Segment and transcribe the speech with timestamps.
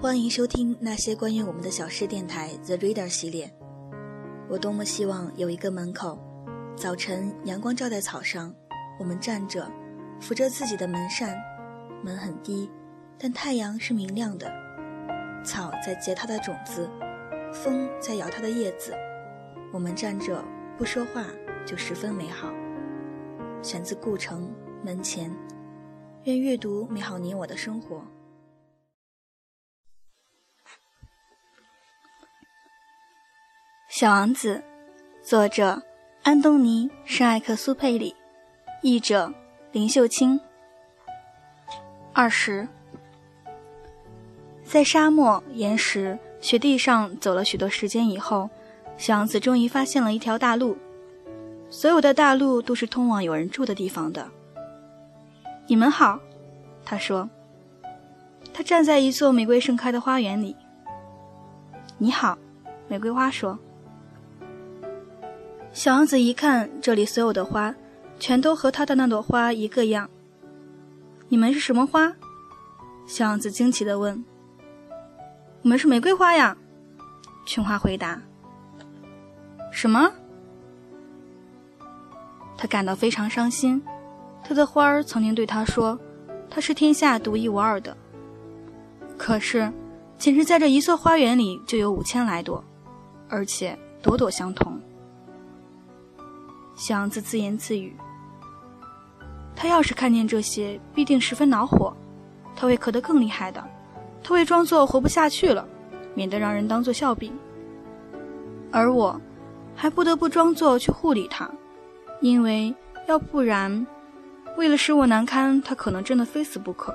[0.00, 3.52] 欢迎收听那些关于我们的小事电台 The Reader 系列。
[4.48, 6.16] 我多么希望有一个门口，
[6.76, 8.54] 早晨阳光照在草上，
[9.00, 9.68] 我们站着，
[10.20, 11.36] 扶着自己的门扇，
[12.04, 12.70] 门很低，
[13.18, 14.48] 但太阳是明亮的，
[15.44, 16.88] 草在结它的种子，
[17.52, 18.94] 风在摇它的叶子，
[19.72, 20.44] 我们站着
[20.76, 21.24] 不说话
[21.66, 22.52] 就十分美好。
[23.64, 24.48] 选自顾城
[24.84, 25.28] 门前，
[26.22, 28.00] 愿阅读美好你我的生活。
[33.88, 34.62] 小王子，
[35.22, 35.82] 作者
[36.22, 38.14] 安东尼·圣埃克苏佩里，
[38.82, 39.32] 译者
[39.72, 40.38] 林秀清。
[42.12, 42.68] 二十，
[44.62, 48.50] 在沙漠、岩石、雪地上走了许多时间以后，
[48.98, 50.76] 小王子终于发现了一条大路。
[51.70, 54.28] 所有的大路都是通往有人住的地方的。
[55.66, 56.20] 你们好，
[56.84, 57.28] 他说。
[58.52, 60.54] 他站在一座玫瑰盛开的花园里。
[61.96, 62.36] 你好，
[62.86, 63.58] 玫瑰花说。
[65.78, 67.72] 小王子一看，这里所有的花，
[68.18, 70.10] 全都和他的那朵花一个样。
[71.28, 72.12] 你们是什么花？
[73.06, 74.24] 小王子惊奇地问。
[75.62, 76.56] 我们是玫瑰花呀，
[77.46, 78.20] 琼花回答。
[79.70, 80.10] 什么？
[82.56, 83.80] 他感到非常伤心。
[84.42, 85.96] 他的花儿曾经对他说，
[86.50, 87.96] 他是天下独一无二的。
[89.16, 89.72] 可是，
[90.18, 92.64] 仅是在这一座花园里就有五千来朵，
[93.28, 94.77] 而且朵朵相同。
[96.78, 97.92] 小王子自言自语
[99.56, 101.92] ：“他要是看见这些，必定十分恼火。
[102.54, 103.62] 他会咳得更厉害的。
[104.22, 105.66] 他会装作活不下去了，
[106.14, 107.36] 免得让人当作笑柄。
[108.70, 109.20] 而我，
[109.74, 111.50] 还不得不装作去护理他，
[112.20, 112.72] 因为
[113.08, 113.84] 要不然，
[114.56, 116.94] 为了使我难堪，他可能真的非死不可。”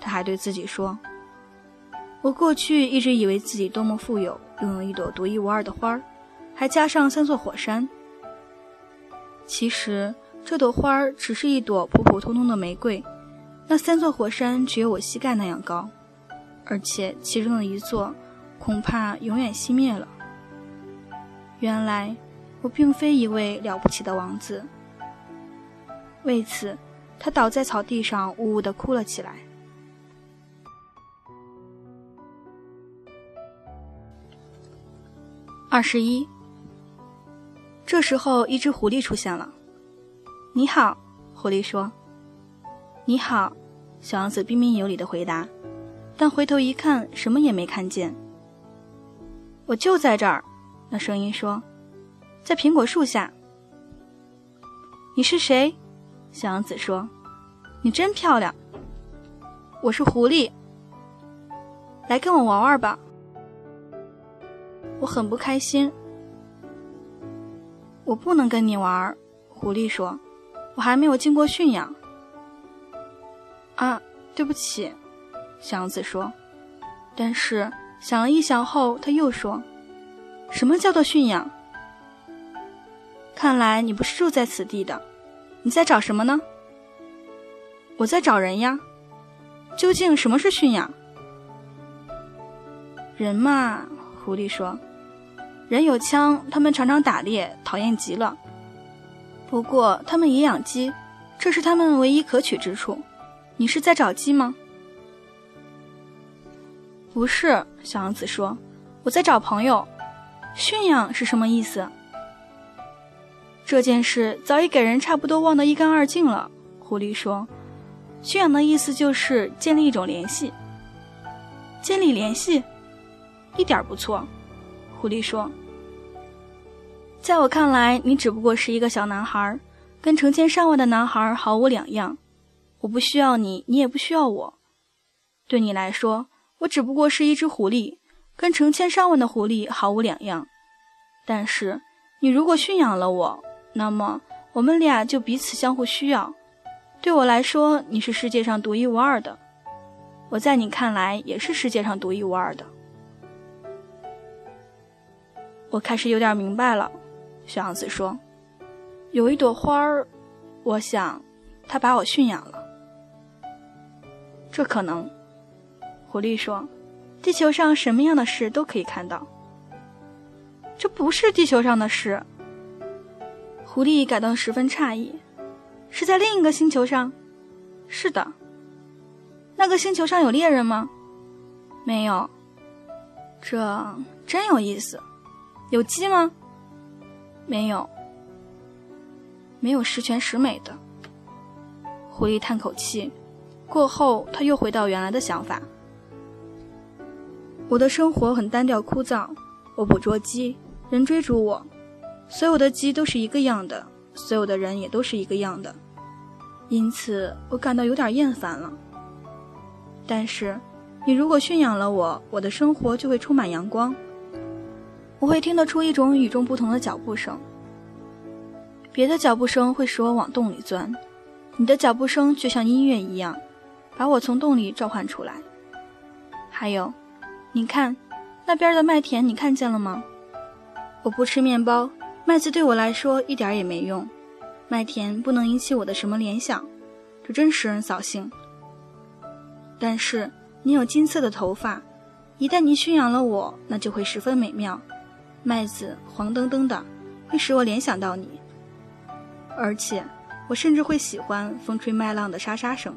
[0.00, 0.98] 他还对自己说
[2.22, 6.02] ：“我过去一直以为自己多么富有，拥有一朵独一无二的花儿，
[6.56, 7.88] 还加上三座火山。”
[9.48, 10.14] 其实
[10.44, 13.02] 这朵花儿只是一朵普普通通的玫瑰，
[13.66, 15.88] 那三座火山只有我膝盖那样高，
[16.66, 18.14] 而且其中的一座
[18.58, 20.06] 恐怕永远熄灭了。
[21.60, 22.14] 原来
[22.60, 24.62] 我并非一位了不起的王子。
[26.24, 26.76] 为此，
[27.18, 29.34] 他倒在草地上呜呜地哭了起来。
[35.70, 36.28] 二十一。
[37.88, 39.48] 这时候，一只狐狸出现了。
[40.52, 40.94] “你好。”
[41.32, 41.90] 狐狸说。
[43.06, 43.50] “你好。”
[43.98, 45.48] 小王子彬彬有礼的回答，
[46.14, 48.14] 但回头一看，什么也没看见。
[49.64, 50.44] “我就在这儿。”
[50.90, 51.62] 那声音说
[52.44, 53.32] ，“在苹果树下。
[55.16, 55.74] ”“你是谁？”
[56.30, 57.08] 小王子说
[57.80, 58.54] ，“你真漂亮。
[59.82, 60.52] ”“我是狐狸。
[62.06, 62.98] ”“来跟我玩玩吧。”
[65.00, 65.90] 我很不开心。
[68.08, 69.14] 我不能跟你玩，
[69.50, 70.18] 狐狸说
[70.74, 71.94] ：“我还没有经过驯养。”
[73.76, 74.00] 啊，
[74.34, 74.90] 对不起，
[75.60, 76.32] 祥子说。
[77.14, 77.70] 但是
[78.00, 79.62] 想了一想后，他又说
[80.50, 81.50] ：“什么叫做驯养？
[83.36, 85.02] 看来你不是住在此地的，
[85.62, 86.40] 你在找什么呢？”
[87.98, 88.80] 我在找人呀。
[89.76, 90.90] 究竟什么是驯养？
[93.18, 93.86] 人嘛，
[94.24, 94.78] 狐狸说。
[95.68, 98.36] 人有枪，他们常常打猎，讨厌极了。
[99.50, 100.92] 不过他们也养鸡，
[101.38, 102.98] 这是他们唯一可取之处。
[103.56, 104.54] 你是在找鸡吗？
[107.12, 108.56] 不是，小王子说，
[109.02, 109.86] 我在找朋友。
[110.54, 111.86] 驯养是什么意思？
[113.64, 116.50] 这件事早已给人差不多忘得一干二净了。
[116.80, 117.46] 狐狸说，
[118.22, 120.52] 驯养的意思就是建立一种联系。
[121.82, 122.62] 建立联系，
[123.56, 124.26] 一点不错。
[125.00, 125.48] 狐狸说
[127.22, 129.58] ：“在我看来，你只不过是一个小男孩，
[130.00, 132.18] 跟成千上万的男孩毫无两样。
[132.80, 134.54] 我不需要你，你也不需要我。
[135.46, 136.26] 对你来说，
[136.58, 137.98] 我只不过是一只狐狸，
[138.36, 140.46] 跟成千上万的狐狸毫无两样。
[141.24, 141.80] 但是，
[142.20, 143.44] 你如果驯养了我，
[143.74, 144.20] 那么
[144.52, 146.34] 我们俩就彼此相互需要。
[147.00, 149.38] 对我来说，你是世界上独一无二的；
[150.28, 152.66] 我在你看来，也是世界上独一无二的。”
[155.70, 156.90] 我开始有点明白了，
[157.46, 158.18] 小王子说
[159.12, 160.06] ：“有一朵花儿，
[160.62, 161.22] 我想，
[161.66, 162.62] 它把我驯养了。
[164.50, 165.08] 这可能。”
[166.08, 166.66] 狐狸说
[167.20, 169.26] ：“地球上什么样的事都可以看到。”
[170.78, 172.22] 这不是地球上的事。
[173.66, 175.14] 狐狸感到十分诧异
[175.90, 177.12] ：“是在另一个星球上
[177.88, 178.32] ？”“是的。
[179.56, 180.88] ”“那个星球上有猎人吗？”
[181.84, 182.28] 没有。
[183.42, 184.98] 这真有意思。
[185.70, 186.30] 有鸡吗？
[187.46, 187.88] 没有。
[189.60, 190.72] 没有十全十美的。
[192.10, 193.10] 狐狸叹口气，
[193.66, 195.60] 过后他又回到原来的想法。
[197.68, 199.28] 我的生活很单调枯燥，
[199.76, 200.56] 我捕捉鸡，
[200.90, 201.64] 人追逐我，
[202.28, 205.74] 所有的鸡都是一个样的，所有的人也都是一个样的，
[206.68, 208.72] 因此我感到有点厌烦了。
[210.06, 210.58] 但是，
[211.06, 213.94] 你如果驯养了我，我的生活就会充满阳光。
[215.18, 217.38] 我会听得出一种与众不同的脚步声，
[218.92, 220.92] 别的脚步声会使我往洞里钻，
[221.56, 223.36] 你的脚步声就像音乐一样，
[223.96, 225.34] 把我从洞里召唤出来。
[226.50, 226.92] 还有。
[227.50, 227.96] 你看，
[228.46, 230.04] 那边的麦田，你看见了吗？
[231.02, 231.90] 我不吃面包，
[232.26, 234.06] 麦子对我来说一点也没用，
[234.68, 236.62] 麦田不能引起我的什么联想，
[237.26, 238.30] 这真使人扫兴。
[239.80, 240.30] 但是
[240.62, 241.80] 你有金色的头发，
[242.36, 244.78] 一旦你驯养了我，那就会十分美妙。
[245.42, 246.84] 麦子黄澄澄的，
[247.28, 248.28] 会使我联想到你，
[249.56, 250.04] 而且
[250.48, 252.94] 我甚至会喜欢风吹麦浪的沙沙声。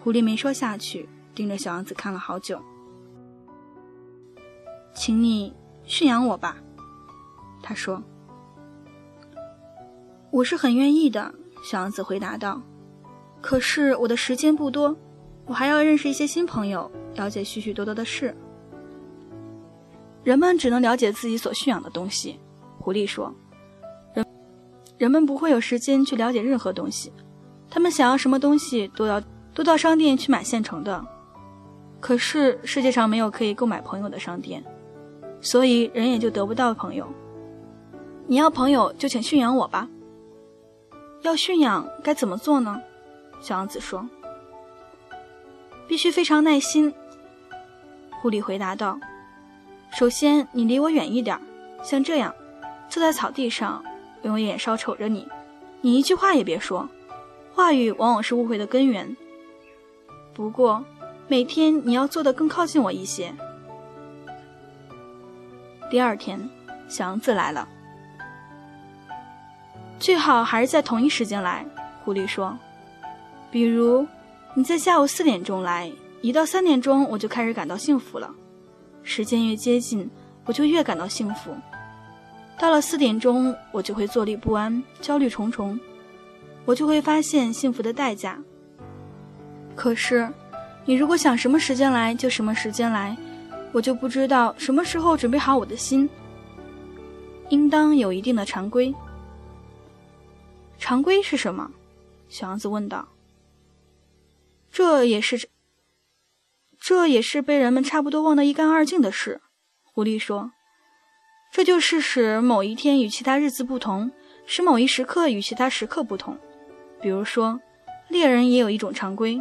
[0.00, 1.08] 狐狸没说下去。
[1.32, 2.60] 盯着小王子看了好久，
[4.92, 5.54] 请你
[5.84, 6.56] 驯养我吧，
[7.62, 8.02] 他说。
[10.32, 11.32] 我是很愿意的，
[11.64, 12.60] 小王子回答道。
[13.40, 14.94] 可是我的时间不多，
[15.46, 18.36] 我还要认识一些新朋友，了解许许多多的事。
[20.22, 22.38] 人们只能了解自己所驯养的东西，
[22.78, 23.34] 狐狸说。
[24.12, 24.26] 人
[24.98, 27.12] 人们不会有时间去了解任何东西，
[27.70, 29.22] 他们想要什么东西都要
[29.54, 31.04] 都到商店去买现成的。
[32.00, 34.64] 可是世界上没有可以购买朋友的商店，
[35.40, 37.06] 所以人也就得不到朋友。
[38.26, 39.88] 你要朋友就请驯养我吧。
[41.22, 42.80] 要驯养该怎么做呢？
[43.40, 44.06] 小王子说
[45.88, 46.92] ：“必须非常耐心。”
[48.20, 48.98] 狐狸回答道
[49.92, 51.38] ：“首先，你离我远一点，
[51.82, 52.34] 像这样，
[52.88, 53.84] 坐在草地上，
[54.22, 55.28] 用眼梢瞅着你，
[55.80, 56.88] 你一句话也别说，
[57.52, 59.16] 话语往往是误会的根源。
[60.34, 60.84] 不过。”
[61.30, 63.32] 每天你要坐得更靠近我一些。
[65.88, 66.50] 第二天，
[66.88, 67.68] 小王子来了，
[70.00, 71.64] 最好还是在同一时间来。
[72.04, 72.58] 狐狸说
[73.48, 74.04] ：“比如
[74.54, 75.88] 你在下午四点钟来，
[76.20, 78.28] 一到三点钟我就开始感到幸福了。
[79.10, 80.08] 时间越接近，
[80.44, 81.52] 我就越感到幸福。
[82.56, 85.78] 到了四点钟，我就会坐立不安，焦虑重重，
[86.64, 88.38] 我就会发现幸福的代价。
[89.74, 90.28] 可是。”
[90.86, 93.16] 你如果想什么时间来就什么时间来，
[93.70, 96.08] 我就不知道什么时候准备好我的心。
[97.50, 98.92] 应当有一定的常规。
[100.78, 101.70] 常规是什么？
[102.28, 103.06] 小王子问道。
[104.72, 105.48] 这也是，
[106.90, 109.40] 这也是被人们差不多忘得一干二净的事。
[109.94, 110.50] 狐狸说
[111.52, 114.10] ：“这就是使某一天与其他日子不同，
[114.44, 116.36] 使某一时刻与其他时刻不同。
[117.00, 117.60] 比如说，
[118.08, 119.40] 猎人也有一种常规。”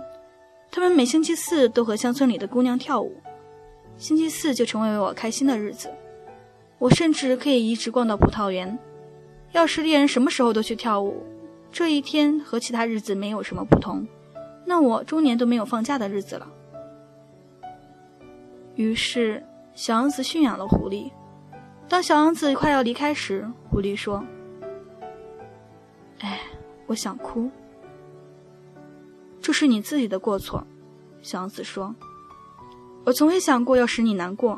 [0.70, 3.20] 他们每星期四都和乡村里的姑娘跳舞，
[3.98, 5.92] 星期四就成为我开心的日子。
[6.78, 8.78] 我甚至可以一直逛到葡萄园。
[9.54, 11.26] 要是猎人什么时候都去跳舞，
[11.72, 14.08] 这一天和其他日子没有什么不同，
[14.68, 16.48] 那我终年都没有放假的日子了。
[18.80, 21.12] 于是，小王子驯养了狐狸。
[21.90, 24.24] 当小王子快要离开时，狐狸说
[26.24, 26.40] ：“哎，
[26.88, 27.52] 我想哭。”
[29.42, 30.66] 这是你自己的过错，
[31.22, 31.94] 小王子说
[33.04, 34.58] ：“我从未想过要使你难过，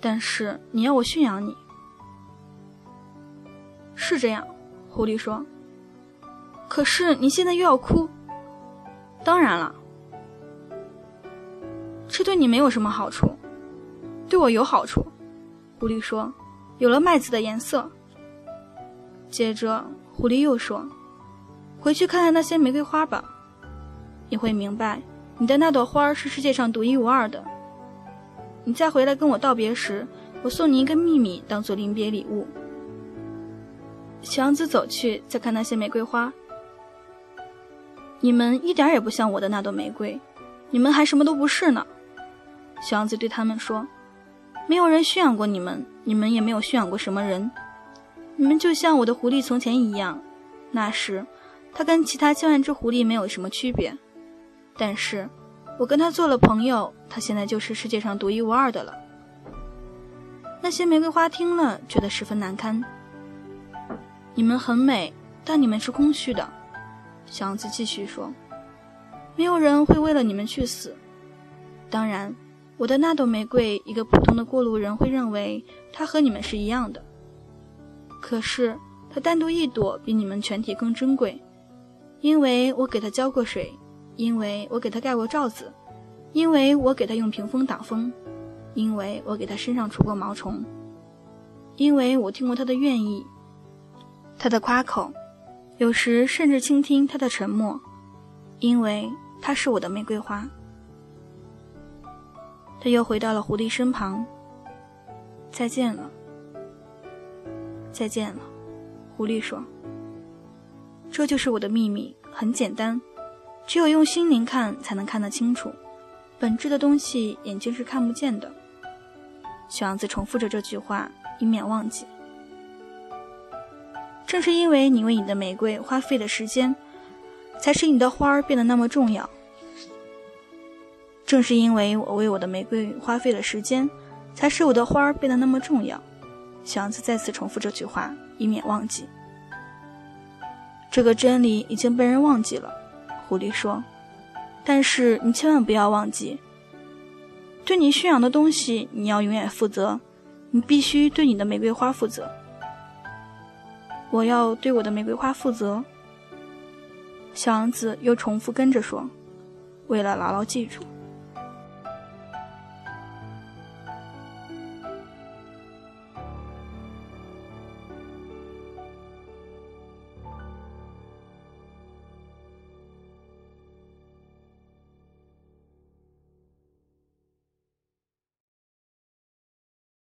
[0.00, 1.52] 但是你要我驯养你，
[3.96, 4.46] 是这样。”
[4.88, 5.44] 狐狸说
[6.70, 8.08] ：“可是你现在又要哭。”
[9.24, 9.74] 当然了，
[12.12, 13.26] 这对你没有什么好处，
[14.28, 15.02] 对我有好处。”
[15.80, 16.30] 狐狸说
[16.76, 17.90] ：“有了麦子的颜色。”
[19.30, 20.86] 接着，狐狸又说
[21.80, 23.24] ：“回去看看那些玫瑰花吧。”
[24.28, 25.00] 你会明白，
[25.38, 27.42] 你的那朵花是世界上独一无二的。
[28.64, 30.06] 你再回来跟我道别时，
[30.42, 32.46] 我送你一个秘密，当做临别礼物。
[34.20, 36.30] 小王子走去，再看那些玫瑰花。
[38.20, 40.20] 你们一点也不像我的那朵玫瑰，
[40.70, 41.84] 你们还什么都不是呢。
[42.82, 43.86] 小王子对他们说
[44.68, 47.48] ：“没有人驯养过你们，你们也没有驯养过什么人。
[48.36, 50.20] 你们就像我的狐狸从前一样，
[50.72, 51.24] 那时，
[51.72, 53.96] 它跟其他千万只狐狸没有什么区别。”
[54.76, 55.28] 但是，
[55.78, 58.92] 我跟它做了朋友，它现在就是世界上独一无二的了。
[60.60, 62.82] 那些玫瑰花听了，觉得十分难堪。
[64.34, 65.12] 你们很美，
[65.44, 66.48] 但你们是空虚的。
[67.26, 68.32] 小王子继续说
[69.36, 70.96] ：“没有人会为了你们去死。
[71.90, 72.34] 当然，
[72.82, 77.00] 我的那朵玫瑰，一个普通的过路人会认为它和你们是一样的。
[78.20, 78.76] 可是，
[79.08, 81.40] 它单独一朵比你们全体更珍贵，
[82.22, 83.72] 因为我给它浇过水，
[84.16, 85.72] 因为我给它盖过罩子，
[86.32, 88.12] 因为我给它用屏风挡风，
[88.74, 90.64] 因为我给它身上除过毛虫，
[91.76, 93.24] 因为我听过它的愿意，
[94.36, 95.12] 它的夸口，
[95.78, 97.80] 有时甚至倾听它的沉默，
[98.58, 99.08] 因为
[99.40, 100.44] 它是我的玫瑰花。
[102.82, 104.26] 他又回到了狐狸身旁。
[105.52, 106.10] 再见了，
[107.92, 108.40] 再见了，
[109.16, 109.62] 狐狸说
[111.08, 113.00] ：“这就是我的秘密，很简单，
[113.68, 115.70] 只有用心灵看才能看得清楚。
[116.40, 118.52] 本质的东西，眼睛是看不见的。”
[119.70, 121.08] 小王子重复着这句话，
[121.38, 122.04] 以免忘记。
[124.26, 126.74] 正是因为你为你的玫瑰花费的时间，
[127.60, 129.30] 才使你的花儿变得那么重要。
[131.32, 133.88] 正是因为我为我的玫瑰花费了时间，
[134.34, 135.98] 才使我的花儿变得那么重要。
[136.62, 139.08] 小王子再次重复这句话，以免忘记。
[140.90, 142.70] 这个真理已经被人忘记了，
[143.26, 143.82] 狐狸说。
[144.62, 146.38] 但是你千万不要忘记，
[147.64, 149.98] 对你驯养的东西，你要永远负责。
[150.50, 152.30] 你必须对你的玫瑰花负责。
[154.10, 155.82] 我要对我的玫瑰花负责。
[157.32, 159.08] 小王子又重复跟着说
[159.88, 160.82] ：“为了牢牢记住。”